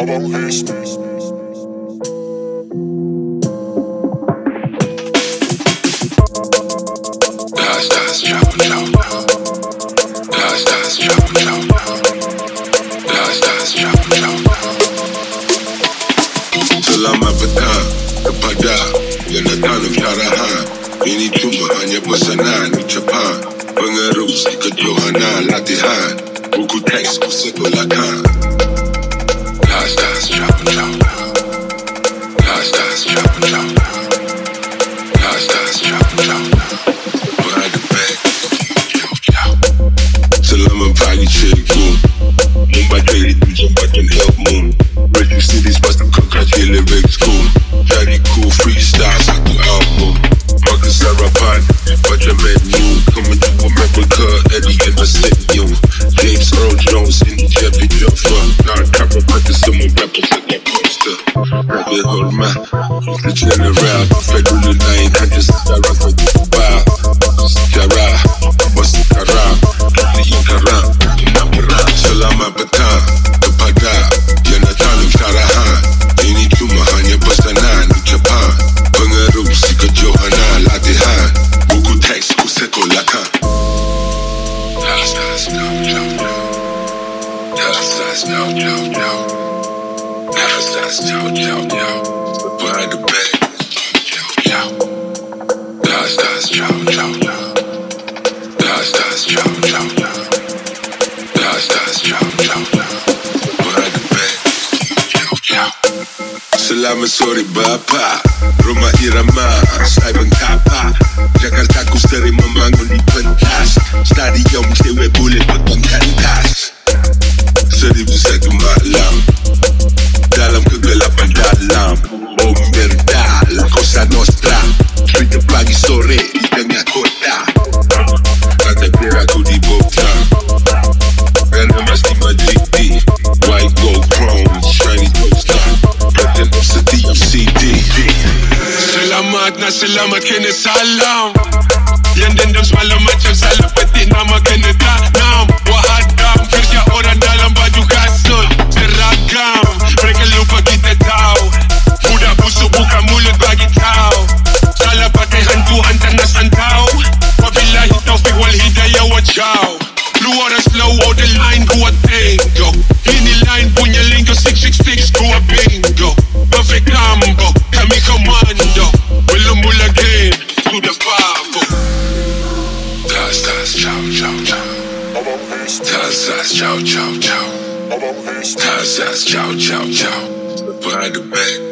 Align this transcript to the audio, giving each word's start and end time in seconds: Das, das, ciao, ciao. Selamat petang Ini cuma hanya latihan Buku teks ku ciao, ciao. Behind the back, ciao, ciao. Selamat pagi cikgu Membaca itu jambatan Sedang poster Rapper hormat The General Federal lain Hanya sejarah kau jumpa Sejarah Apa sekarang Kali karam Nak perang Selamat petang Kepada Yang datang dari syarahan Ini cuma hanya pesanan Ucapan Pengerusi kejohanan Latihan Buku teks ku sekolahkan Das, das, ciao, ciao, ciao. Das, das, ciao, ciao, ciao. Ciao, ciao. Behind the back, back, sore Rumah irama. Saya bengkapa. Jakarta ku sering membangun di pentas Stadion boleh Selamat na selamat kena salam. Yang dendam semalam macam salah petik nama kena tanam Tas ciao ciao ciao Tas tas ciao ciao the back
Das, 0.00 0.64
das, 7.88 8.20
ciao, 8.20 8.40
ciao. 8.56 8.80
Selamat 16.80 17.34
petang 17.36 17.84
Ini 21.04 21.28
cuma 21.28 21.68
hanya 21.76 22.00
latihan 25.44 26.16
Buku 26.48 26.80
teks 26.88 27.20
ku 27.20 27.28
ciao, 35.42 36.06
ciao. 36.14 36.38
Behind 37.42 37.72
the 37.74 37.80
back, 37.90 38.14
ciao, 38.86 39.10
ciao. 39.26 39.50
Selamat 40.38 40.94
pagi 40.94 41.26
cikgu 41.26 41.86
Membaca 42.70 43.16
itu 43.18 43.48
jambatan 43.50 44.06
Sedang 61.10 61.34
poster 61.34 61.62
Rapper 61.66 62.02
hormat 62.06 62.54
The 63.22 63.32
General 63.34 64.02
Federal 64.22 64.74
lain 64.78 65.10
Hanya 65.18 65.42
sejarah 65.42 65.94
kau 65.98 66.10
jumpa 66.14 66.68
Sejarah 67.50 68.14
Apa 68.46 68.82
sekarang 68.86 69.54
Kali 69.90 70.38
karam 70.46 70.84
Nak 71.34 71.46
perang 71.50 71.90
Selamat 71.98 72.50
petang 72.54 73.02
Kepada 73.42 73.94
Yang 74.46 74.62
datang 74.70 74.94
dari 75.02 75.10
syarahan 75.10 75.78
Ini 76.22 76.44
cuma 76.54 76.82
hanya 76.94 77.16
pesanan 77.18 77.84
Ucapan 77.90 78.48
Pengerusi 78.94 79.72
kejohanan 79.82 80.58
Latihan 80.70 81.26
Buku 81.74 81.98
teks 81.98 82.38
ku 82.38 82.46
sekolahkan 82.46 83.26
Das, 84.80 85.10
das, 85.14 85.42
ciao, 85.50 85.74
ciao, 85.86 86.06
ciao. 86.18 86.44
Das, 87.56 87.88
das, 87.98 88.18
ciao, 88.26 88.46
ciao, 88.54 88.80
ciao. 88.90 89.49
Ciao, 90.60 90.90
ciao. 90.90 92.02
Behind 92.58 92.92
the 92.92 92.98
back, 92.98 93.40
back, 107.00 107.10
sore 107.10 107.42
Rumah 108.62 108.92
irama. 109.02 109.48
Saya 109.88 110.12
bengkapa. 110.14 110.92
Jakarta 111.40 111.88
ku 111.88 111.96
sering 111.96 112.36
membangun 112.36 112.88
di 112.92 113.00
pentas 113.08 113.80
Stadion 114.04 114.64
boleh 114.90 115.10
Selamat 139.40 139.56
na 139.56 139.72
selamat 139.72 140.22
kena 140.28 140.52
salam. 140.52 141.32
Yang 142.12 142.44
dendam 142.44 142.60
semalam 142.60 143.00
macam 143.00 143.32
salah 143.32 143.72
petik 143.72 144.12
nama 144.12 144.36
kena 144.44 144.68
tanam 144.76 145.19
Tas 175.78 176.52
ciao 176.52 176.82
ciao 176.82 177.16
ciao 177.20 177.46
Tas 178.56 178.96
tas 178.96 179.24
ciao 179.24 179.56
ciao 179.56 179.86
the 181.12 181.20
back 181.30 181.69